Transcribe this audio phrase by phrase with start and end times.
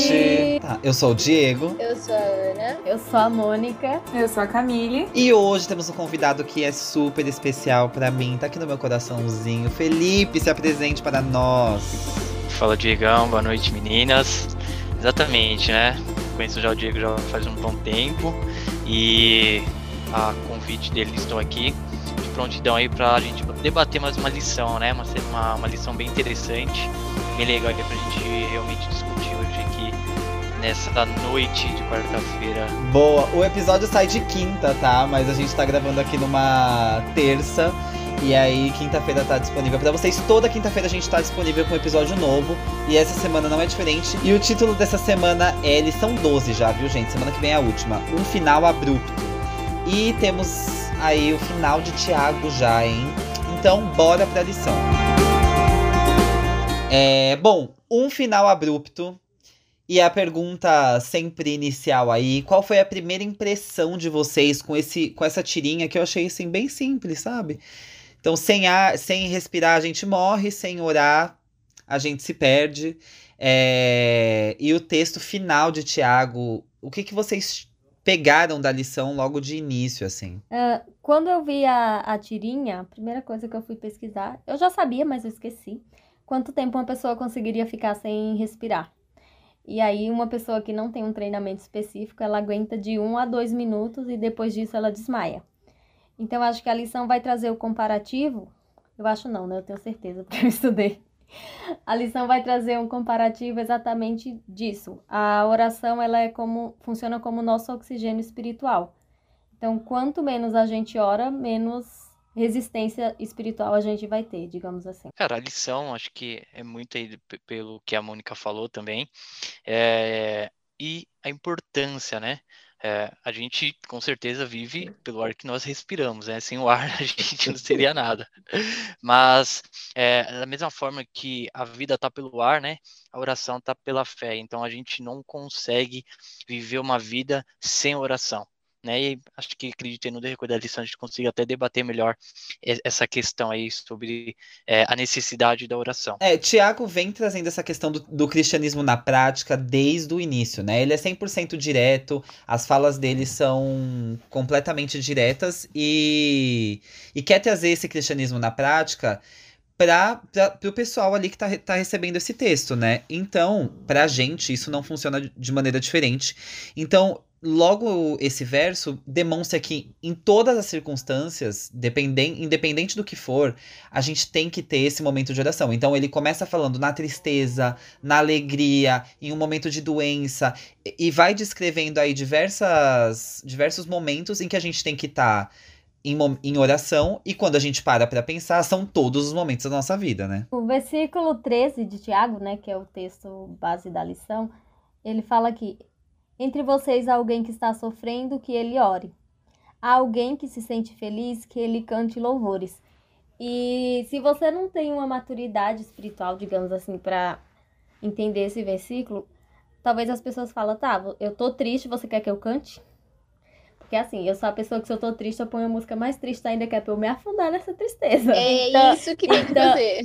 [0.00, 0.60] gente!
[0.60, 1.76] Tá, eu sou o Diego.
[1.78, 2.78] Eu sou a Ana.
[2.86, 4.00] Eu sou a Mônica.
[4.14, 5.08] Eu sou a Camille.
[5.14, 8.78] E hoje temos um convidado que é super especial para mim, tá aqui no meu
[8.78, 9.70] coraçãozinho.
[9.70, 11.82] Felipe, se apresente para nós.
[12.50, 13.28] Fala, Diegão.
[13.28, 14.48] Boa noite, meninas.
[14.98, 15.98] Exatamente, né?
[16.36, 18.34] Conheço já o Diego já faz um bom tempo
[18.86, 19.62] e
[20.12, 21.74] a convite dele estou aqui
[22.22, 24.92] de prontidão aí para a gente debater mais uma lição, né?
[24.92, 26.88] Uma, uma, uma lição bem interessante,
[27.36, 29.09] bem legal para a gente realmente discutir
[29.50, 29.90] hoje aqui
[30.60, 32.66] nessa noite de quarta-feira.
[32.92, 35.06] Boa, o episódio sai de quinta, tá?
[35.10, 37.72] Mas a gente tá gravando aqui numa terça.
[38.22, 40.22] E aí, quinta-feira tá disponível para vocês.
[40.28, 42.54] Toda quinta-feira a gente tá disponível com um episódio novo.
[42.86, 44.18] E essa semana não é diferente.
[44.22, 47.10] E o título dessa semana é Eles são 12 já, viu, gente?
[47.10, 47.96] Semana que vem é a última.
[48.12, 49.22] Um final abrupto.
[49.86, 53.06] E temos aí o final de Tiago já, hein?
[53.58, 54.74] Então, bora pra lição.
[56.90, 59.18] É, bom, um final abrupto.
[59.90, 65.10] E a pergunta sempre inicial aí, qual foi a primeira impressão de vocês com esse
[65.10, 67.58] com essa tirinha que eu achei assim bem simples, sabe?
[68.20, 71.36] Então, sem ar, sem respirar a gente morre, sem orar
[71.88, 72.96] a gente se perde.
[73.36, 74.56] É...
[74.60, 77.68] E o texto final de Tiago, o que, que vocês
[78.04, 80.40] pegaram da lição logo de início, assim?
[80.52, 84.56] Uh, quando eu vi a, a tirinha, a primeira coisa que eu fui pesquisar, eu
[84.56, 85.82] já sabia, mas eu esqueci,
[86.24, 88.92] quanto tempo uma pessoa conseguiria ficar sem respirar.
[89.70, 93.24] E aí, uma pessoa que não tem um treinamento específico, ela aguenta de um a
[93.24, 95.44] dois minutos e depois disso ela desmaia.
[96.18, 98.48] Então, acho que a lição vai trazer o comparativo.
[98.98, 99.58] Eu acho não, né?
[99.58, 101.00] Eu tenho certeza, porque eu estudei.
[101.86, 104.98] A lição vai trazer um comparativo exatamente disso.
[105.08, 108.96] A oração, ela é como funciona como nosso oxigênio espiritual.
[109.56, 115.10] Então, quanto menos a gente ora, menos resistência espiritual a gente vai ter, digamos assim.
[115.14, 119.08] Cara, a lição, acho que é muito aí pelo que a Mônica falou também,
[119.66, 122.40] é, e a importância, né?
[122.82, 126.40] É, a gente com certeza vive pelo ar que nós respiramos, né?
[126.40, 128.26] Sem o ar a gente não seria nada.
[129.02, 129.62] Mas
[129.94, 132.78] é, da mesma forma que a vida está pelo ar, né?
[133.12, 134.36] A oração está pela fé.
[134.36, 136.04] Então a gente não consegue
[136.48, 138.46] viver uma vida sem oração
[138.82, 139.00] né?
[139.00, 142.16] E acho que acreditei no decorrer da lição a gente consiga até debater melhor
[142.84, 144.36] essa questão aí sobre
[144.66, 146.16] é, a necessidade da oração.
[146.20, 150.80] É, Tiago vem trazendo essa questão do, do, cristianismo na prática desde o início, né?
[150.82, 156.80] Ele é 100% direto, as falas dele são completamente diretas e,
[157.14, 159.20] e quer trazer esse cristianismo na prática
[159.80, 160.20] para
[160.62, 163.00] o pessoal ali que está tá recebendo esse texto, né?
[163.08, 166.36] Então, para a gente, isso não funciona de maneira diferente.
[166.76, 173.56] Então, logo esse verso demonstra que em todas as circunstâncias, dependem, independente do que for,
[173.90, 175.72] a gente tem que ter esse momento de oração.
[175.72, 180.52] Então ele começa falando na tristeza, na alegria, em um momento de doença
[180.98, 185.50] e vai descrevendo aí diversas diversos momentos em que a gente tem que estar tá
[186.04, 189.70] em, em oração e quando a gente para para pensar, são todos os momentos da
[189.70, 190.46] nossa vida, né?
[190.50, 194.50] O versículo 13 de Tiago, né, que é o texto base da lição,
[195.04, 195.78] ele fala que
[196.38, 199.12] entre vocês há alguém que está sofrendo, que ele ore.
[199.80, 202.80] Há alguém que se sente feliz, que ele cante louvores.
[203.38, 207.38] E se você não tem uma maturidade espiritual, digamos assim, para
[208.02, 209.26] entender esse versículo,
[209.82, 212.82] talvez as pessoas falem, tá, eu tô triste, você quer que eu cante?
[213.90, 215.96] Porque assim, eu sou a pessoa que se eu tô triste, eu ponho a música
[215.96, 218.32] mais triste ainda, que é pra eu me afundar nessa tristeza.
[218.32, 219.70] É então, isso que tem que então...
[219.70, 220.02] fazer.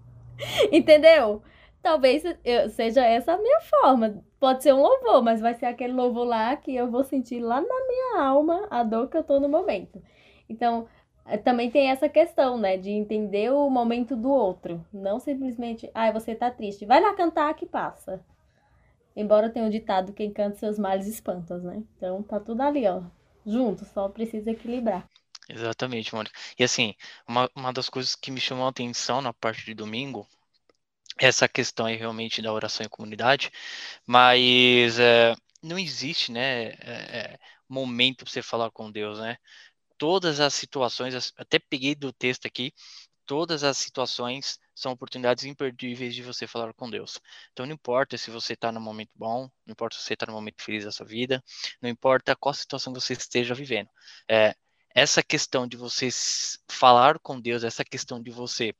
[0.72, 1.42] Entendeu?
[1.82, 5.92] Talvez eu, seja essa a minha forma Pode ser um louvor, mas vai ser aquele
[5.92, 9.38] louvor lá que eu vou sentir lá na minha alma a dor que eu tô
[9.38, 10.00] no momento.
[10.48, 10.86] Então,
[11.26, 14.82] eh, também tem essa questão, né, de entender o momento do outro.
[14.90, 18.24] Não simplesmente, ai, ah, você tá triste, vai lá cantar que passa.
[19.14, 21.82] Embora tenha o ditado, quem canta seus males espantas, né?
[21.96, 23.02] Então, tá tudo ali, ó,
[23.50, 25.08] junto, só precisa equilibrar.
[25.48, 26.36] Exatamente, Mônica.
[26.58, 26.94] E assim,
[27.26, 30.28] uma, uma das coisas que me chamou a atenção na parte de domingo
[31.18, 33.50] essa questão aí realmente da oração em comunidade,
[34.06, 39.36] mas é, não existe, né, é, momento para você falar com Deus, né?
[39.98, 42.72] Todas as situações, até peguei do texto aqui,
[43.26, 47.20] todas as situações são oportunidades imperdíveis de você falar com Deus.
[47.52, 50.32] Então não importa se você está no momento bom, não importa se você está no
[50.32, 51.42] momento feliz da sua vida,
[51.82, 53.88] não importa qual situação você esteja vivendo.
[54.30, 54.54] É,
[54.94, 56.08] essa questão de você
[56.70, 58.74] falar com Deus, essa questão de você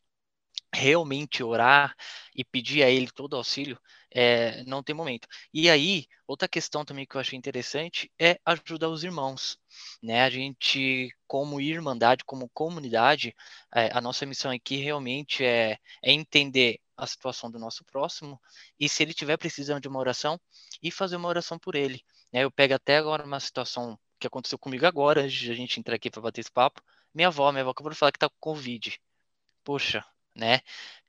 [0.74, 1.94] realmente orar
[2.34, 3.78] e pedir a ele todo auxílio,
[4.10, 5.28] é, não tem momento.
[5.52, 9.58] E aí, outra questão também que eu achei interessante é ajudar os irmãos.
[10.02, 10.22] Né?
[10.22, 13.34] A gente, como irmandade, como comunidade,
[13.74, 18.40] é, a nossa missão aqui realmente é, é entender a situação do nosso próximo
[18.78, 20.38] e se ele tiver precisando de uma oração,
[20.82, 22.02] e fazer uma oração por ele.
[22.32, 22.44] Né?
[22.44, 25.94] Eu pego até agora uma situação que aconteceu comigo agora, antes de a gente entrar
[25.96, 26.82] aqui para bater esse papo.
[27.14, 28.98] Minha avó, minha avó acabou de falar que tá com Covid.
[29.64, 30.04] Poxa,
[30.38, 30.60] né?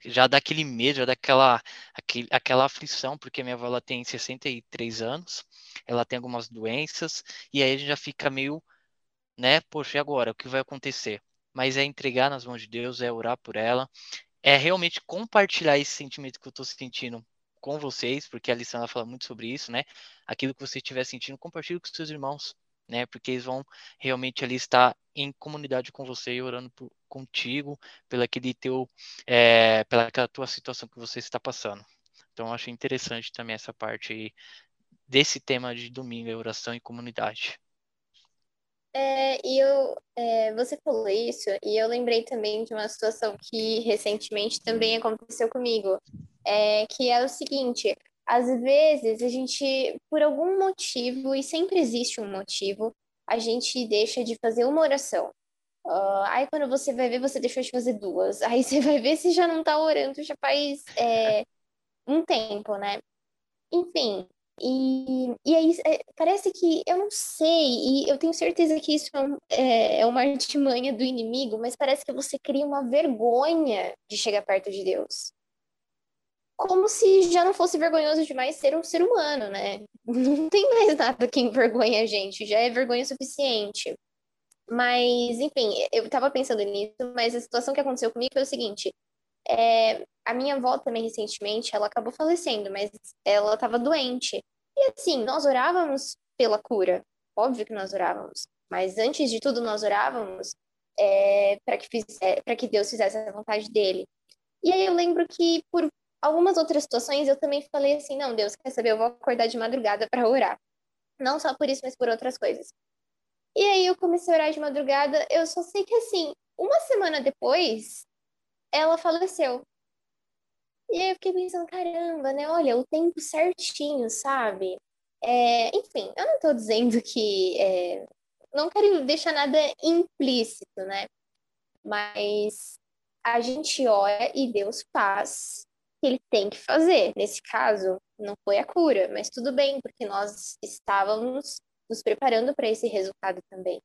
[0.05, 1.61] Já dá aquele medo, já dá aquela,
[1.93, 5.45] aquele, aquela aflição, porque minha avó ela tem 63 anos,
[5.85, 7.23] ela tem algumas doenças,
[7.53, 8.63] e aí a gente já fica meio,
[9.37, 9.61] né?
[9.69, 10.31] Poxa, e agora?
[10.31, 11.21] O que vai acontecer?
[11.53, 13.89] Mas é entregar nas mãos de Deus, é orar por ela,
[14.43, 17.25] é realmente compartilhar esse sentimento que eu estou sentindo
[17.61, 19.83] com vocês, porque a lição ela fala muito sobre isso, né?
[20.27, 22.55] Aquilo que você estiver sentindo, compartilhe com seus irmãos,
[22.89, 23.06] né?
[23.06, 23.63] Porque eles vão
[24.00, 28.89] realmente ali estar em comunidade com você e orando por, contigo, pela aquele teu,
[29.27, 31.86] é, pela aquela tua situação que você está passando.
[32.33, 34.33] Então, eu acho interessante também essa parte
[35.07, 37.59] desse tema de domingo, oração e comunidade.
[38.94, 43.80] É, e eu, é, você falou isso, e eu lembrei também de uma situação que
[43.81, 46.01] recentemente também aconteceu comigo,
[46.45, 47.95] é, que é o seguinte,
[48.29, 52.95] às vezes a gente, por algum motivo, e sempre existe um motivo,
[53.27, 55.31] a gente deixa de fazer uma oração.
[55.85, 58.41] Uh, aí quando você vai ver, você deixou de fazer duas.
[58.43, 61.43] Aí você vai ver se já não tá orando já faz é,
[62.07, 62.99] um tempo, né?
[63.71, 64.27] Enfim,
[64.61, 69.09] e, e aí é, parece que eu não sei, e eu tenho certeza que isso
[69.49, 74.17] é, é, é uma artimanha do inimigo, mas parece que você cria uma vergonha de
[74.17, 75.31] chegar perto de Deus.
[76.59, 79.79] Como se já não fosse vergonhoso demais ser um ser humano, né?
[80.06, 83.95] Não tem mais nada que envergonha a gente, já é vergonha suficiente.
[84.69, 88.94] Mas, enfim, eu estava pensando nisso, mas a situação que aconteceu comigo foi o seguinte:
[89.47, 92.91] é, a minha avó também, recentemente, ela acabou falecendo, mas
[93.23, 94.44] ela estava doente.
[94.77, 97.01] E assim, nós orávamos pela cura.
[97.38, 98.47] Óbvio que nós orávamos.
[98.69, 100.53] Mas antes de tudo, nós orávamos
[101.00, 101.88] é, para que,
[102.21, 104.06] é, que Deus fizesse a vontade dele.
[104.61, 105.88] E aí eu lembro que por
[106.21, 108.92] algumas outras situações eu também falei assim: não, Deus, quer saber?
[108.92, 110.60] Eu vou acordar de madrugada para orar.
[111.19, 112.74] Não só por isso, mas por outras coisas.
[113.56, 115.25] E aí eu comecei a orar de madrugada.
[115.30, 118.06] Eu só sei que assim, uma semana depois,
[118.71, 119.62] ela faleceu.
[120.92, 122.50] E aí eu fiquei pensando, caramba, né?
[122.50, 124.77] Olha, o tempo certinho, sabe?
[125.24, 127.60] É, enfim, eu não tô dizendo que.
[127.62, 128.06] É,
[128.54, 131.06] não quero deixar nada implícito, né?
[131.83, 132.80] Mas
[133.24, 135.66] a gente ora e Deus faz
[135.99, 137.13] que ele tem que fazer.
[137.15, 141.57] Nesse caso, não foi a cura, mas tudo bem, porque nós estávamos
[141.89, 143.81] nos preparando para esse resultado também.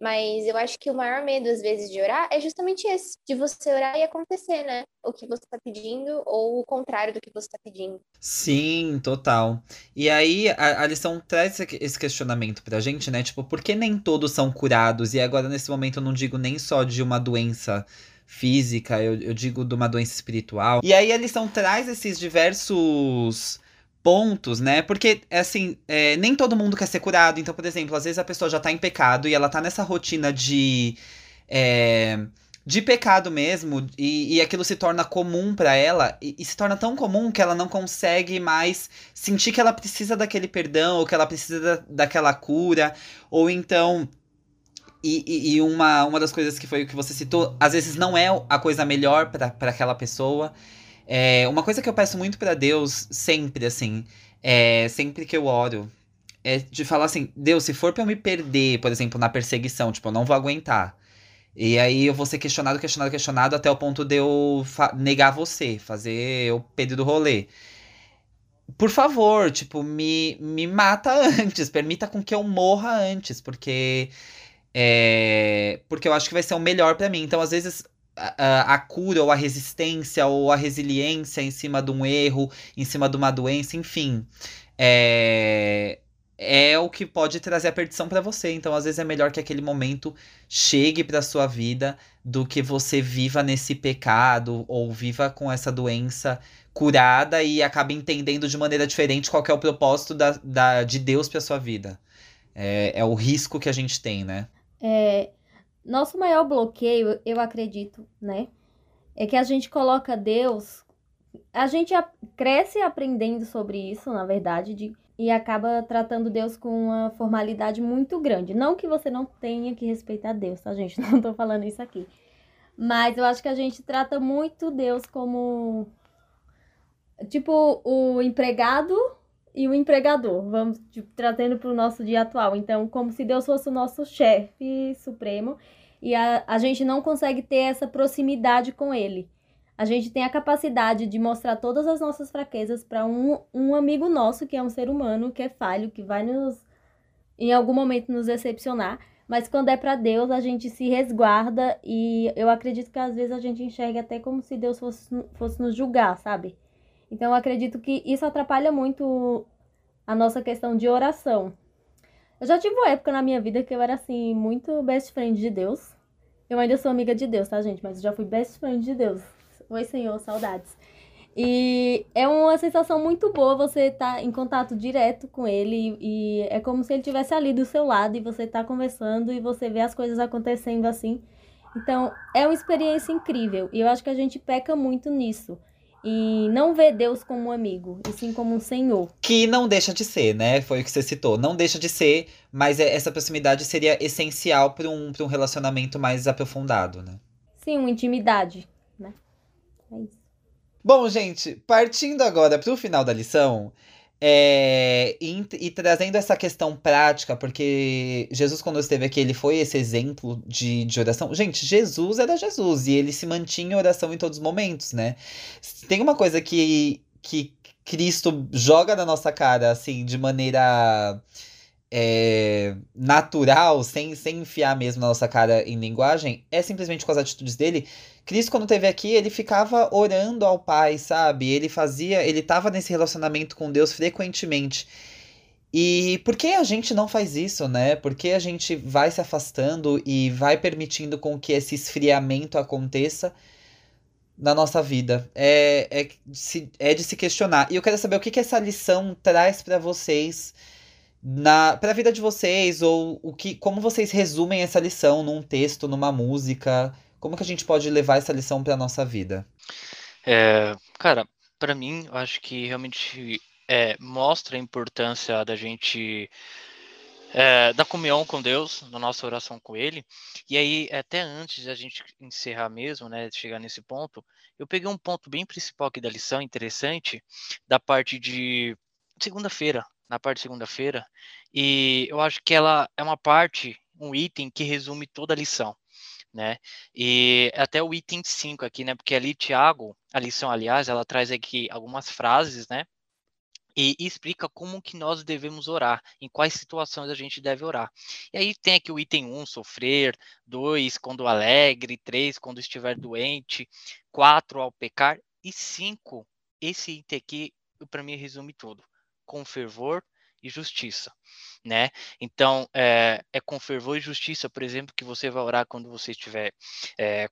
[0.00, 3.34] Mas eu acho que o maior medo, às vezes, de orar é justamente esse, de
[3.34, 4.84] você orar e acontecer, né?
[5.02, 7.98] O que você está pedindo ou o contrário do que você está pedindo.
[8.20, 9.62] Sim, total.
[9.94, 13.22] E aí, a, a lição traz esse questionamento pra gente, né?
[13.22, 15.14] Tipo, por que nem todos são curados?
[15.14, 17.86] E agora, nesse momento, eu não digo nem só de uma doença
[18.26, 20.80] física, eu, eu digo de uma doença espiritual.
[20.82, 23.60] E aí, a lição traz esses diversos
[24.02, 24.82] pontos, né?
[24.82, 27.40] Porque, assim, é, nem todo mundo quer ser curado.
[27.40, 29.82] Então, por exemplo, às vezes a pessoa já tá em pecado e ela tá nessa
[29.82, 30.96] rotina de.
[31.48, 32.18] É,
[32.66, 36.76] de pecado mesmo, e, e aquilo se torna comum para ela, e, e, se torna
[36.76, 41.14] tão comum que ela não consegue mais sentir que ela precisa daquele perdão, ou que
[41.14, 42.92] ela precisa da, daquela cura,
[43.30, 44.08] ou então.
[45.08, 48.18] E, e, uma, uma das coisas que foi o que você citou, às vezes não
[48.18, 50.52] é a coisa melhor para aquela pessoa.
[51.06, 54.04] É, uma coisa que eu peço muito para Deus, sempre, assim,
[54.42, 55.88] é, sempre que eu oro,
[56.42, 59.92] é de falar assim: Deus, se for pra eu me perder, por exemplo, na perseguição,
[59.92, 60.96] tipo, eu não vou aguentar.
[61.54, 64.66] E aí eu vou ser questionado, questionado, questionado até o ponto de eu
[64.96, 67.46] negar você, fazer o Pedro do rolê.
[68.76, 74.10] Por favor, tipo, me, me mata antes, permita com que eu morra antes, porque
[74.78, 77.22] é, porque eu acho que vai ser o melhor para mim.
[77.22, 77.82] Então, às vezes,
[78.14, 82.84] a, a, cura ou a resistência ou a resiliência em cima de um erro, em
[82.84, 84.26] cima de uma doença, enfim.
[84.76, 85.98] É,
[86.36, 88.52] é o que pode trazer a perdição para você.
[88.52, 90.14] Então, às vezes é melhor que aquele momento
[90.46, 96.38] chegue para sua vida do que você viva nesse pecado ou viva com essa doença
[96.74, 101.30] curada e acabe entendendo de maneira diferente qual é o propósito da, da, de Deus
[101.30, 101.98] para sua vida.
[102.54, 104.48] É, é o risco que a gente tem, né?
[104.80, 105.30] É,
[105.84, 108.48] nosso maior bloqueio, eu acredito, né?
[109.14, 110.84] É que a gente coloca Deus.
[111.52, 111.94] A gente
[112.36, 118.20] cresce aprendendo sobre isso, na verdade, de, e acaba tratando Deus com uma formalidade muito
[118.20, 118.54] grande.
[118.54, 121.00] Não que você não tenha que respeitar Deus, tá, gente?
[121.00, 122.06] Não tô falando isso aqui.
[122.76, 125.86] Mas eu acho que a gente trata muito Deus como.
[127.30, 128.94] Tipo, o empregado
[129.56, 130.42] e o empregador.
[130.50, 132.54] Vamos tipo, trazendo para o nosso dia atual.
[132.54, 135.56] Então, como se Deus fosse o nosso chefe supremo
[136.02, 139.28] e a, a gente não consegue ter essa proximidade com ele.
[139.78, 144.08] a gente tem a capacidade de mostrar todas as nossas fraquezas para um, um amigo
[144.08, 146.64] nosso, que é um ser humano, que é falho, que vai nos,
[147.38, 148.98] em algum momento, nos decepcionar.
[149.28, 153.32] Mas quando é para Deus, a gente se resguarda e eu acredito que às vezes
[153.32, 156.56] a gente enxerga até como se Deus fosse, fosse nos julgar, sabe?
[157.10, 159.46] Então eu acredito que isso atrapalha muito
[160.06, 161.52] a nossa questão de oração.
[162.40, 165.40] Eu já tive uma época na minha vida que eu era assim, muito best friend
[165.40, 165.94] de Deus.
[166.48, 167.82] Eu ainda sou amiga de Deus, tá, gente?
[167.82, 169.22] Mas eu já fui best friend de Deus.
[169.68, 170.76] Oi, Senhor, saudades.
[171.36, 176.46] E é uma sensação muito boa você estar tá em contato direto com ele e
[176.48, 179.68] é como se ele estivesse ali do seu lado e você está conversando e você
[179.68, 181.22] vê as coisas acontecendo assim.
[181.76, 185.58] Então, é uma experiência incrível e eu acho que a gente peca muito nisso.
[186.08, 189.10] E não vê Deus como um amigo, e sim como um senhor.
[189.20, 190.60] Que não deixa de ser, né?
[190.60, 191.36] Foi o que você citou.
[191.36, 196.28] Não deixa de ser, mas é, essa proximidade seria essencial para um, um relacionamento mais
[196.28, 197.18] aprofundado, né?
[197.56, 198.68] Sim, uma intimidade.
[199.92, 200.18] É isso.
[200.82, 203.72] Bom, gente, partindo agora para o final da lição,
[204.18, 209.76] é, e, e, trazendo essa questão prática, porque Jesus, quando esteve aqui, ele foi esse
[209.76, 211.34] exemplo de, de oração.
[211.34, 215.16] Gente, Jesus era Jesus e ele se mantinha em oração em todos os momentos, né?
[215.86, 217.52] Tem uma coisa que, que
[217.84, 221.22] Cristo joga na nossa cara, assim, de maneira
[221.90, 227.18] é, natural, sem, sem enfiar mesmo na nossa cara em linguagem, é simplesmente com as
[227.18, 227.86] atitudes dele.
[228.26, 231.48] Cristo, quando teve aqui, ele ficava orando ao Pai, sabe?
[231.48, 234.88] Ele fazia, ele tava nesse relacionamento com Deus frequentemente.
[235.72, 237.94] E por que a gente não faz isso, né?
[237.94, 243.32] Por que a gente vai se afastando e vai permitindo com que esse esfriamento aconteça
[244.36, 245.30] na nossa vida?
[245.32, 246.08] É, é,
[246.80, 247.68] é de se questionar.
[247.70, 250.52] E eu quero saber o que, que essa lição traz para vocês
[251.22, 255.42] na para a vida de vocês ou o que como vocês resumem essa lição num
[255.42, 256.92] texto, numa música?
[257.26, 259.44] Como que a gente pode levar essa lição para nossa vida?
[260.24, 261.26] É, cara,
[261.58, 266.30] para mim, acho que realmente é, mostra a importância da gente
[267.34, 270.06] é, da comunhão com Deus, da nossa oração com Ele.
[270.48, 274.24] E aí, até antes de a gente encerrar mesmo, né, chegar nesse ponto,
[274.56, 277.20] eu peguei um ponto bem principal aqui da lição, interessante,
[277.66, 278.78] da parte de
[279.20, 281.04] segunda-feira, na parte de segunda-feira,
[281.52, 285.76] e eu acho que ela é uma parte, um item que resume toda a lição,
[286.32, 286.56] né?
[286.94, 288.94] E até o item 5 aqui, né?
[288.94, 292.84] Porque ali, Tiago, a lição, aliás, ela traz aqui algumas frases, né?
[293.76, 297.90] E explica como que nós devemos orar, em quais situações a gente deve orar.
[298.32, 300.16] E aí tem aqui o item 1, um, sofrer,
[300.46, 303.68] 2, quando alegre, 3, quando estiver doente,
[304.10, 306.26] 4, ao pecar, e 5,
[306.60, 307.52] esse item aqui,
[307.90, 308.82] para mim, resume tudo
[309.26, 310.02] com fervor
[310.42, 311.12] e justiça,
[311.64, 311.90] né?
[312.20, 316.12] Então, é, é, com fervor e justiça, por exemplo, que você vai orar quando você
[316.12, 316.52] estiver
[316.98, 317.28] é,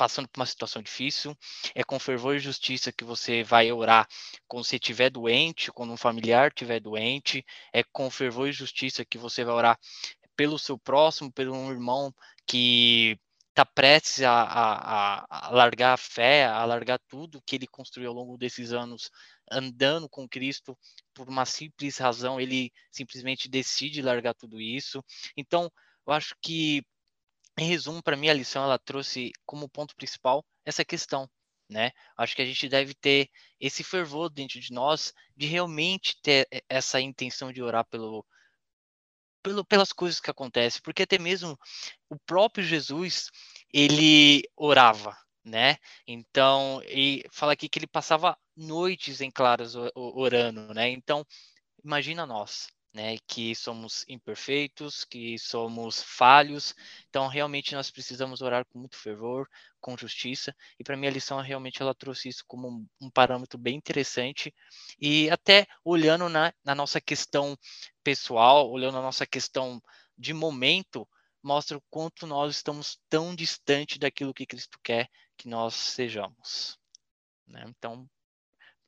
[0.00, 1.36] passando por uma situação difícil.
[1.74, 4.08] É com fervor e justiça que você vai orar
[4.48, 7.44] quando você estiver doente, quando um familiar estiver doente.
[7.70, 9.78] É com fervor e justiça que você vai orar
[10.34, 12.14] pelo seu próximo, pelo um irmão
[12.46, 13.18] que
[13.50, 18.14] está prestes a, a, a, largar a fé, a largar tudo que ele construiu ao
[18.14, 19.10] longo desses anos
[19.50, 20.78] andando com Cristo
[21.14, 25.04] por uma simples razão, ele simplesmente decide largar tudo isso.
[25.36, 25.70] Então,
[26.06, 26.82] eu acho que,
[27.58, 31.28] em resumo, para mim a lição ela trouxe como ponto principal essa questão,
[31.68, 31.92] né?
[32.16, 33.28] Acho que a gente deve ter
[33.60, 38.24] esse fervor dentro de nós de realmente ter essa intenção de orar pelo,
[39.42, 41.58] pelo, pelas coisas que acontecem, porque até mesmo
[42.08, 43.30] o próprio Jesus
[43.72, 45.76] ele orava, né?
[46.06, 50.88] Então, e fala aqui que ele passava noites em claras orando, né?
[50.90, 51.26] Então,
[51.82, 56.74] imagina nós, né, que somos imperfeitos, que somos falhos.
[57.08, 59.48] Então, realmente nós precisamos orar com muito fervor,
[59.80, 60.54] com justiça.
[60.78, 64.52] E para mim a lição realmente ela trouxe isso como um, um parâmetro bem interessante.
[65.00, 67.56] E até olhando na, na nossa questão
[68.04, 69.80] pessoal, olhando a nossa questão
[70.18, 71.08] de momento,
[71.42, 76.78] mostra o quanto nós estamos tão distante daquilo que Cristo quer que nós sejamos.
[77.46, 77.64] Né?
[77.66, 78.06] Então,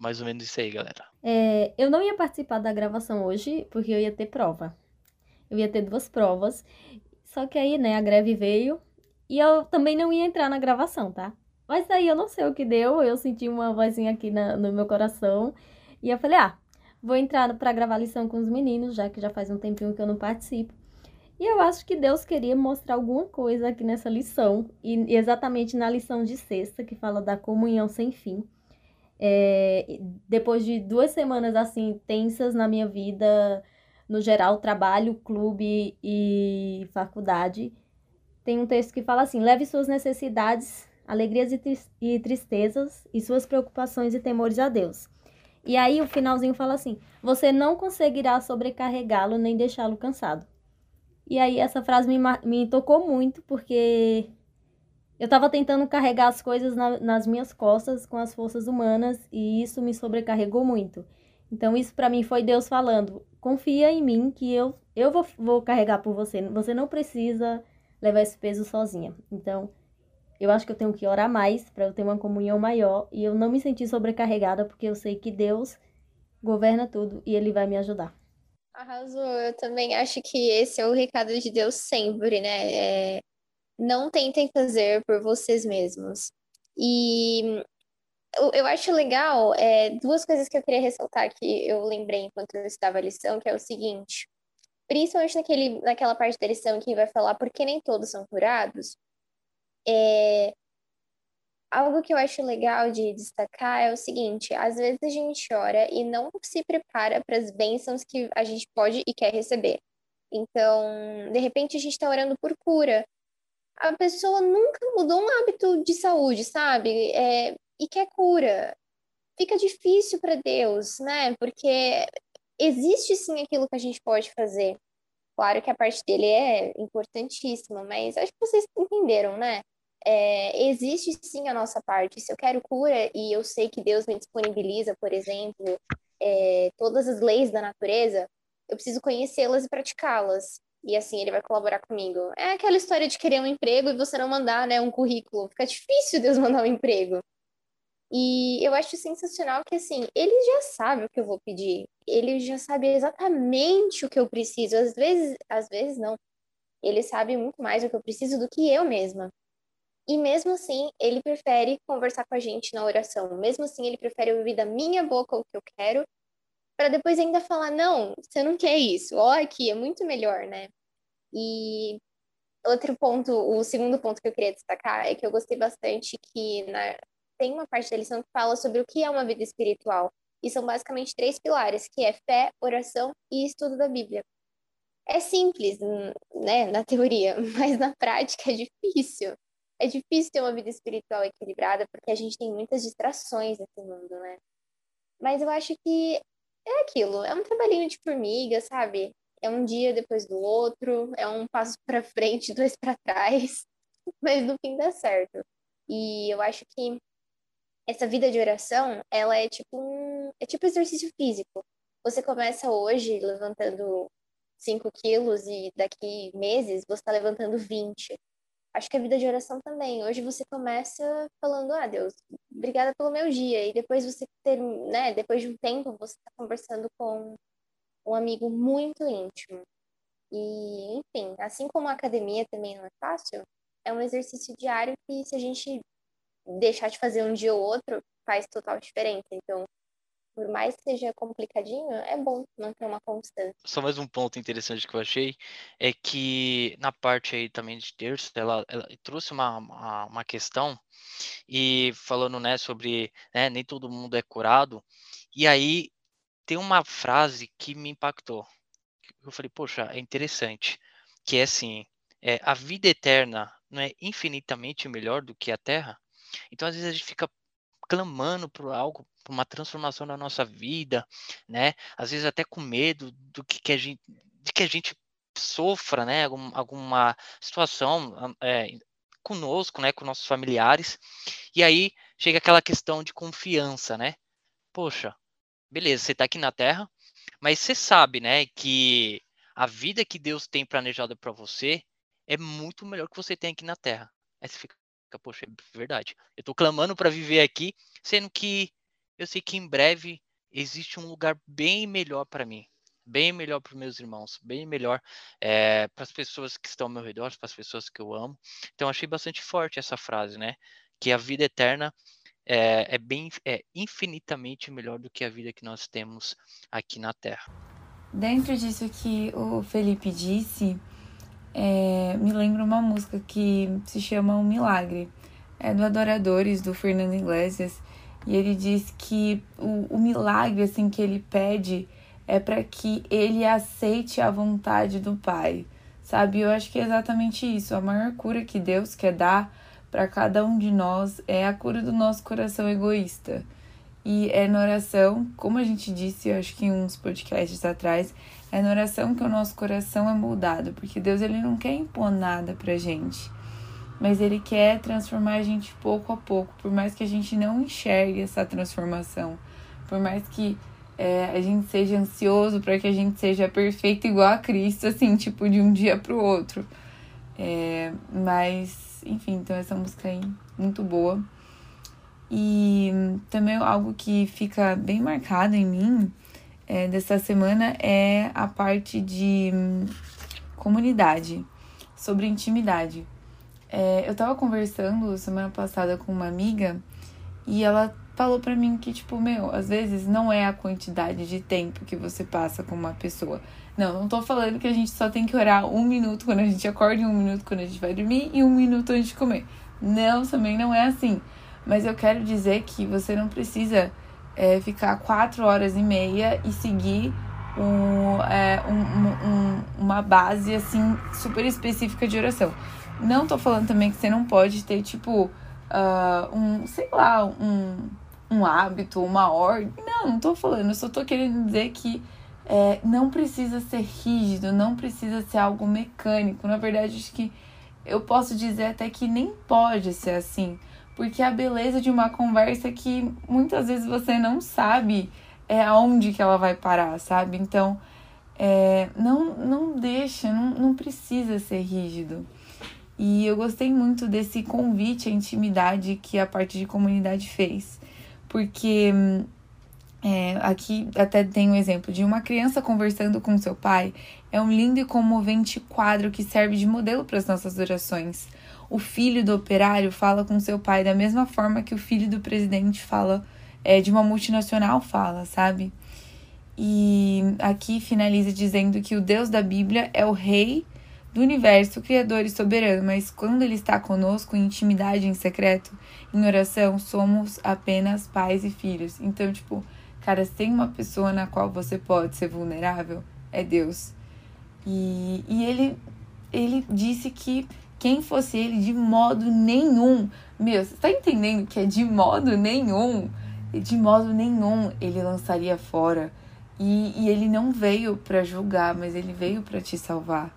[0.03, 1.05] mais ou menos isso aí, galera.
[1.23, 4.77] É, eu não ia participar da gravação hoje, porque eu ia ter prova.
[5.49, 6.65] Eu ia ter duas provas.
[7.25, 8.81] Só que aí, né, a greve veio
[9.31, 11.33] e eu também não ia entrar na gravação, tá?
[11.69, 14.73] Mas aí eu não sei o que deu, eu senti uma vozinha aqui na, no
[14.73, 15.55] meu coração
[16.03, 16.59] e eu falei, ah,
[17.01, 20.03] vou entrar para gravar lição com os meninos, já que já faz um tempinho que
[20.03, 20.75] eu não participo.
[21.39, 25.89] E eu acho que Deus queria mostrar alguma coisa aqui nessa lição, e exatamente na
[25.89, 28.45] lição de sexta, que fala da comunhão sem fim.
[29.25, 33.63] É, depois de duas semanas assim tensas na minha vida,
[34.09, 37.73] no geral, trabalho, clube e faculdade,
[38.45, 41.53] tem um texto que fala assim: leve suas necessidades alegrias
[42.01, 45.09] e tristezas, e suas preocupações e temores a Deus.
[45.65, 50.47] E aí o finalzinho fala assim: Você não conseguirá sobrecarregá-lo nem deixá-lo cansado.
[51.29, 54.29] E aí essa frase me, me tocou muito, porque
[55.23, 59.63] eu estava tentando carregar as coisas na, nas minhas costas com as forças humanas e
[59.63, 61.07] isso me sobrecarregou muito.
[61.49, 65.63] Então isso para mim foi Deus falando: confia em mim que eu eu vou, vou
[65.63, 66.43] carregar por você.
[66.49, 67.63] Você não precisa
[68.01, 69.15] levar esse peso sozinha.
[69.31, 69.71] Então
[70.41, 73.23] eu acho que eu tenho que orar mais para eu ter uma comunhão maior e
[73.23, 75.79] eu não me sentir sobrecarregada porque eu sei que Deus
[76.43, 78.13] governa tudo e Ele vai me ajudar.
[78.75, 79.23] Arrasou.
[79.23, 82.73] Eu também acho que esse é o recado de Deus sempre, né?
[82.73, 83.21] É,
[83.83, 86.33] não tentem fazer por vocês mesmos.
[86.79, 87.63] E
[88.55, 92.65] eu, acho legal é, duas coisas que eu queria ressaltar que eu lembrei enquanto eu
[92.65, 94.29] estava a lição, que é o seguinte.
[94.89, 98.97] Principalmente naquele, naquela parte da lição que vai falar por que nem todos são curados.
[99.87, 100.55] É,
[101.71, 105.89] algo que eu acho legal de destacar é o seguinte: às vezes a gente ora
[105.91, 109.79] e não se prepara para as bênçãos que a gente pode e quer receber.
[110.33, 113.05] Então, de repente, a gente está orando por cura.
[113.77, 117.11] A pessoa nunca mudou um hábito de saúde, sabe?
[117.13, 118.77] É, e quer cura.
[119.39, 121.35] Fica difícil para Deus, né?
[121.39, 122.07] Porque
[122.59, 124.77] existe sim aquilo que a gente pode fazer.
[125.37, 129.63] Claro que a parte dele é importantíssima, mas acho que vocês entenderam, né?
[130.05, 132.21] é, existe sim a nossa parte.
[132.21, 135.79] Se eu quero cura e eu sei que Deus me disponibiliza, por exemplo,
[136.21, 138.29] é, todas as leis da natureza,
[138.69, 140.61] eu preciso conhecê-las e praticá-las.
[140.85, 142.33] E assim ele vai colaborar comigo.
[142.37, 145.49] É aquela história de querer um emprego e você não mandar né, um currículo.
[145.49, 147.21] Fica difícil Deus mandar um emprego.
[148.15, 151.87] E eu acho sensacional que, assim, ele já sabe o que eu vou pedir.
[152.07, 154.77] Ele já sabe exatamente o que eu preciso.
[154.77, 156.17] Às vezes, às vezes não.
[156.83, 159.31] Ele sabe muito mais o que eu preciso do que eu mesma.
[160.07, 163.37] E mesmo assim, ele prefere conversar com a gente na oração.
[163.39, 166.05] Mesmo assim, ele prefere ouvir da minha boca o que eu quero,
[166.83, 170.69] para depois ainda falar: não, você não quer isso, ó, aqui, é muito melhor, né?
[171.33, 171.99] E
[172.67, 176.65] outro ponto, o segundo ponto que eu queria destacar é que eu gostei bastante que
[176.65, 176.99] na,
[177.39, 180.13] tem uma parte da lição que fala sobre o que é uma vida espiritual.
[180.43, 184.25] E são basicamente três pilares, que é fé, oração e estudo da Bíblia.
[185.09, 185.79] É simples,
[186.35, 189.37] né, na teoria, mas na prática é difícil
[189.81, 194.11] é difícil ter uma vida espiritual equilibrada porque a gente tem muitas distrações nesse mundo,
[194.21, 194.39] né?
[195.21, 196.21] Mas eu acho que
[196.67, 199.13] é aquilo, é um trabalhinho de formiga, sabe?
[199.41, 203.67] É um dia depois do outro, é um passo para frente, dois para trás,
[204.21, 205.45] mas no fim dá certo.
[205.89, 206.99] E eu acho que
[207.87, 211.65] essa vida de oração, ela é tipo um, é tipo exercício físico.
[212.05, 214.11] Você começa hoje levantando
[214.59, 218.19] 5 quilos e daqui meses você está levantando 20
[218.75, 220.05] acho que a vida de oração também.
[220.05, 222.15] Hoje você começa falando, ah, Deus,
[222.55, 223.67] obrigada pelo meu dia.
[223.67, 227.35] E depois você ter, né, depois de um tempo, você está conversando com
[228.07, 229.63] um amigo muito íntimo.
[230.31, 233.43] E, enfim, assim como a academia também não é fácil,
[233.85, 235.81] é um exercício diário que se a gente
[236.47, 239.29] deixar de fazer um dia ou outro, faz total diferença.
[239.31, 239.65] Então,
[240.35, 243.55] por mais que seja complicadinho, é bom manter uma constância.
[243.65, 245.37] Só mais um ponto interessante que eu achei
[245.79, 250.79] é que na parte aí também de terço, ela, ela trouxe uma, uma, uma, questão
[251.49, 254.83] e falando né, sobre né, nem todo mundo é curado.
[255.35, 255.91] E aí
[256.47, 258.47] tem uma frase que me impactou.
[259.23, 260.79] Eu falei, poxa, é interessante.
[261.25, 261.85] Que é assim,
[262.21, 265.99] é, a vida eterna não é infinitamente melhor do que a terra?
[266.51, 267.29] Então, às vezes, a gente fica
[267.93, 271.07] clamando por algo, por uma transformação na nossa vida,
[271.47, 271.75] né?
[271.95, 274.01] Às vezes até com medo do que, que a gente,
[274.41, 274.97] de que a gente
[275.37, 276.25] sofra, né?
[276.25, 278.71] Algum, alguma situação é,
[279.23, 279.93] conosco, né?
[279.93, 280.99] Com nossos familiares.
[281.55, 284.15] E aí chega aquela questão de confiança, né?
[284.73, 285.15] Poxa,
[285.71, 286.91] beleza, você está aqui na Terra,
[287.43, 288.47] mas você sabe, né?
[288.47, 289.21] Que
[289.55, 291.83] a vida que Deus tem planejada para você
[292.27, 294.11] é muito melhor que você tem aqui na Terra.
[294.41, 294.75] Aí você fica,
[295.19, 296.15] poxa, é verdade.
[296.37, 298.71] Eu tô clamando para viver aqui, sendo que
[299.19, 300.21] eu sei que em breve
[300.51, 302.65] existe um lugar bem melhor para mim,
[303.05, 305.01] bem melhor para meus irmãos, bem melhor
[305.41, 308.39] é, para as pessoas que estão ao meu redor, para as pessoas que eu amo.
[308.75, 310.55] Então achei bastante forte essa frase, né?
[311.01, 311.93] Que a vida eterna
[312.47, 316.37] é, é bem, é infinitamente melhor do que a vida que nós temos
[316.71, 317.47] aqui na Terra.
[318.13, 320.79] Dentro disso que o Felipe disse,
[321.55, 325.09] é, me lembra uma música que se chama Um Milagre.
[325.59, 327.81] É do Adoradores, do Fernando Iglesias.
[328.27, 331.89] E ele diz que o, o milagre assim que ele pede
[332.27, 335.67] é para que ele aceite a vontade do Pai.
[336.03, 336.41] Sabe?
[336.41, 337.75] Eu acho que é exatamente isso.
[337.75, 339.55] A maior cura que Deus quer dar
[339.91, 343.45] para cada um de nós é a cura do nosso coração egoísta.
[344.05, 348.13] E é na oração, como a gente disse, eu acho que em uns podcasts atrás,
[348.51, 352.11] é na oração que o nosso coração é moldado, porque Deus ele não quer impor
[352.11, 353.31] nada pra gente,
[354.01, 357.63] mas ele quer transformar a gente pouco a pouco, por mais que a gente não
[357.63, 359.39] enxergue essa transformação,
[359.89, 360.59] por mais que
[360.99, 365.17] é, a gente seja ansioso para que a gente seja perfeito igual a Cristo, assim,
[365.17, 366.67] tipo, de um dia pro outro.
[367.39, 370.21] É, mas, enfim, então essa música aí,
[370.59, 371.23] muito boa.
[372.35, 372.91] E
[373.29, 376.11] também algo que fica bem marcado em mim
[376.67, 379.85] é, dessa semana é a parte de hum,
[380.57, 381.45] comunidade,
[381.95, 383.07] sobre intimidade.
[383.71, 386.81] É, eu tava conversando semana passada com uma amiga
[387.47, 391.39] e ela falou para mim que, tipo, meu, às vezes não é a quantidade de
[391.39, 393.43] tempo que você passa com uma pessoa.
[393.77, 396.45] Não, não tô falando que a gente só tem que orar um minuto quando a
[396.47, 399.45] gente acorda um minuto quando a gente vai dormir e um minuto antes de comer.
[399.83, 401.21] Não, também não é assim.
[401.67, 403.91] Mas eu quero dizer que você não precisa
[404.37, 407.13] é, ficar quatro horas e meia e seguir
[407.57, 412.53] um, é, um, um, uma base assim super específica de oração.
[413.01, 417.89] Não tô falando também que você não pode ter, tipo, uh, um, sei lá, um,
[418.31, 419.73] um hábito, uma ordem.
[419.85, 420.69] Não, não tô falando.
[420.69, 422.03] Eu só tô querendo dizer que
[422.47, 426.47] é, não precisa ser rígido, não precisa ser algo mecânico.
[426.47, 427.33] Na verdade, acho que
[427.85, 430.59] eu posso dizer até que nem pode ser assim
[430.95, 435.11] porque a beleza de uma conversa é que muitas vezes você não sabe
[435.49, 437.37] é aonde que ela vai parar, sabe?
[437.37, 437.79] Então,
[438.39, 442.27] é, não, não deixa, não, não precisa ser rígido.
[442.99, 447.81] E eu gostei muito desse convite à intimidade que a parte de comunidade fez,
[448.29, 448.93] porque
[450.03, 453.93] é, aqui até tem um exemplo de uma criança conversando com seu pai.
[454.31, 458.29] É um lindo e comovente quadro que serve de modelo para as nossas orações
[458.73, 462.21] o filho do operário fala com seu pai da mesma forma que o filho do
[462.21, 463.23] presidente fala,
[463.63, 465.71] é, de uma multinacional fala, sabe?
[466.57, 470.65] E aqui finaliza dizendo que o Deus da Bíblia é o rei
[471.13, 475.71] do universo, criador e soberano, mas quando ele está conosco em intimidade, em secreto,
[476.15, 478.99] em oração, somos apenas pais e filhos.
[479.03, 479.63] Então, tipo,
[480.01, 483.93] cara, se tem uma pessoa na qual você pode ser vulnerável, é Deus.
[484.67, 485.77] E, e ele,
[486.33, 487.47] ele disse que
[487.83, 490.09] quem fosse ele, de modo nenhum.
[490.39, 493.11] Meu, você tá entendendo que é de modo nenhum?
[493.53, 496.13] De modo nenhum ele lançaria fora.
[496.61, 500.31] E, e ele não veio para julgar, mas ele veio para te salvar,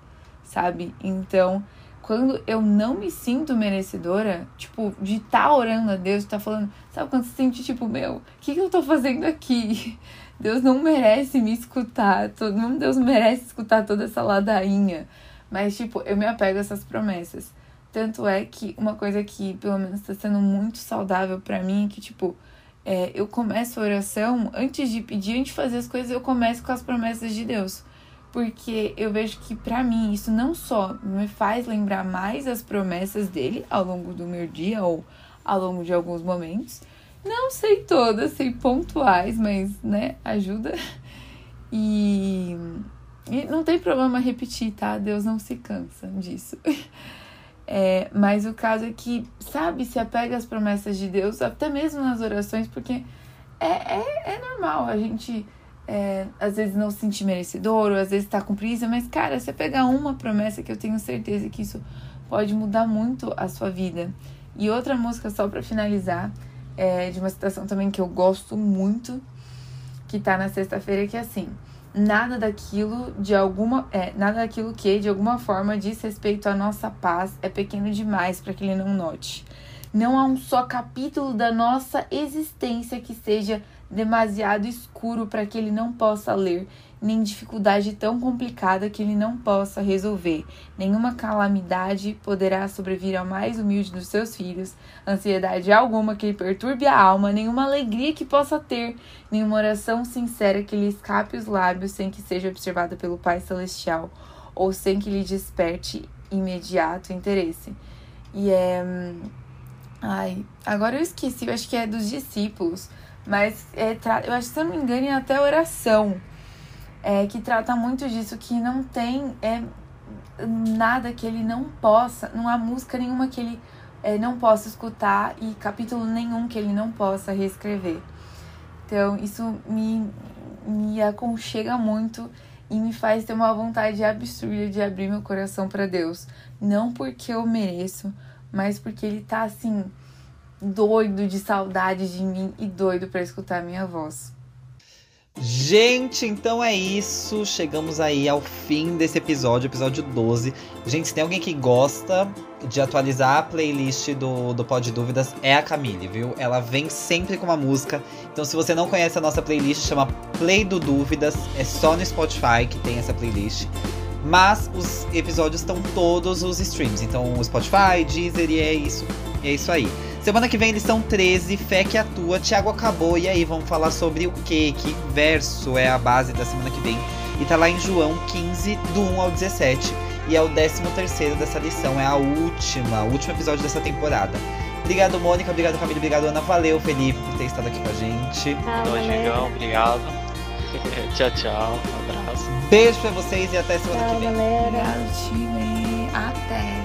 [0.43, 0.91] sabe?
[1.03, 1.63] Então,
[2.01, 6.73] quando eu não me sinto merecedora, tipo, de estar tá orando a Deus, tá falando,
[6.89, 9.99] sabe quando você sente, tipo, meu, o que, que eu tô fazendo aqui?
[10.39, 15.07] Deus não merece me escutar, todo, Deus merece escutar toda essa ladainha.
[15.55, 17.49] Mas, tipo, eu me apego a essas promessas.
[17.89, 21.87] Tanto é que uma coisa que, pelo menos, tá sendo muito saudável para mim é
[21.87, 22.35] que, tipo,
[22.83, 26.61] é, eu começo a oração, antes de pedir, antes de fazer as coisas, eu começo
[26.61, 27.85] com as promessas de Deus.
[28.33, 33.29] Porque eu vejo que, para mim, isso não só me faz lembrar mais as promessas
[33.29, 35.05] dele ao longo do meu dia ou
[35.45, 36.81] ao longo de alguns momentos.
[37.23, 40.73] Não sei todas, sei pontuais, mas, né, ajuda.
[41.71, 42.57] E
[43.29, 44.97] e não tem problema repetir, tá?
[44.97, 46.57] Deus não se cansa disso.
[47.67, 51.99] É, mas o caso é que, sabe, se apega às promessas de Deus, até mesmo
[51.99, 53.03] nas orações, porque
[53.59, 55.43] é, é, é normal a gente
[55.87, 59.39] é, às vezes não se sentir merecedor, ou às vezes tá com preguiça, mas cara,
[59.39, 61.81] você pegar uma promessa que eu tenho certeza que isso
[62.29, 64.13] pode mudar muito a sua vida.
[64.55, 66.31] E outra música, só para finalizar,
[66.77, 69.19] é de uma citação também que eu gosto muito,
[70.07, 71.49] que tá na sexta-feira, que é assim
[71.95, 76.89] nada daquilo de alguma é, nada daquilo que de alguma forma diz respeito à nossa
[76.89, 79.45] paz é pequeno demais para que ele não note.
[79.93, 85.71] Não há um só capítulo da nossa existência que seja demasiado escuro para que ele
[85.71, 86.67] não possa ler,
[87.01, 90.45] nem dificuldade tão complicada que ele não possa resolver.
[90.77, 94.73] Nenhuma calamidade poderá sobrevir ao mais humilde dos seus filhos,
[95.07, 98.95] ansiedade alguma que lhe perturbe a alma, nenhuma alegria que possa ter,
[99.31, 104.09] nenhuma oração sincera que lhe escape os lábios sem que seja observada pelo Pai Celestial,
[104.53, 107.75] ou sem que lhe desperte imediato interesse.
[108.33, 108.83] E é.
[110.01, 112.89] Ai, agora eu esqueci, eu acho que é dos discípulos.
[113.25, 116.15] Mas é, eu acho que se eu não me engano, é até oração.
[117.07, 119.61] É, que trata muito disso, que não tem é,
[120.75, 123.59] nada que ele não possa, não há música nenhuma que ele
[124.01, 127.99] é, não possa escutar e capítulo nenhum que ele não possa reescrever.
[128.85, 130.09] Então, isso me,
[130.65, 132.29] me aconchega muito
[132.69, 136.27] e me faz ter uma vontade absurda de abrir meu coração para Deus.
[136.59, 138.11] Não porque eu mereço,
[138.51, 139.85] mas porque ele tá assim
[140.61, 144.34] doido de saudade de mim e doido para escutar minha voz.
[145.41, 147.45] Gente, então é isso.
[147.45, 150.53] Chegamos aí ao fim desse episódio, episódio 12.
[150.85, 152.27] Gente, se tem alguém que gosta
[152.69, 156.33] de atualizar a playlist do, do Pod Dúvidas, é a Camille, viu?
[156.37, 158.01] Ela vem sempre com uma música.
[158.31, 160.07] Então, se você não conhece a nossa playlist, chama
[160.39, 161.35] Play do Dúvidas.
[161.57, 163.67] É só no Spotify que tem essa playlist.
[164.23, 167.03] Mas os episódios estão todos os streams.
[167.03, 169.05] Então, o Spotify, Deezer e é isso.
[169.43, 169.87] É isso aí.
[170.25, 173.15] Semana que vem eles são 13, Fé que atua, Thiago acabou.
[173.15, 174.73] E aí, vamos falar sobre o quê?
[174.75, 176.97] Que verso é a base da semana que vem?
[177.39, 179.93] E tá lá em João 15, do 1 ao 17.
[180.27, 184.35] E é o 13 terceiro dessa lição, é a última, o último episódio dessa temporada.
[184.83, 186.41] Obrigado, Mônica, obrigado, Camila, obrigado, Ana.
[186.41, 188.57] Valeu, Felipe, por ter estado aqui com a gente.
[188.65, 188.83] Ah.
[189.03, 190.01] Diegão, obrigado.
[191.15, 191.79] tchau, tchau.
[192.09, 192.45] Um abraço.
[192.71, 194.33] Beijo pra vocês e até semana Tchau, que vem.
[194.33, 194.67] galera.
[194.69, 196.09] Obrigado, time.
[196.15, 196.84] Até.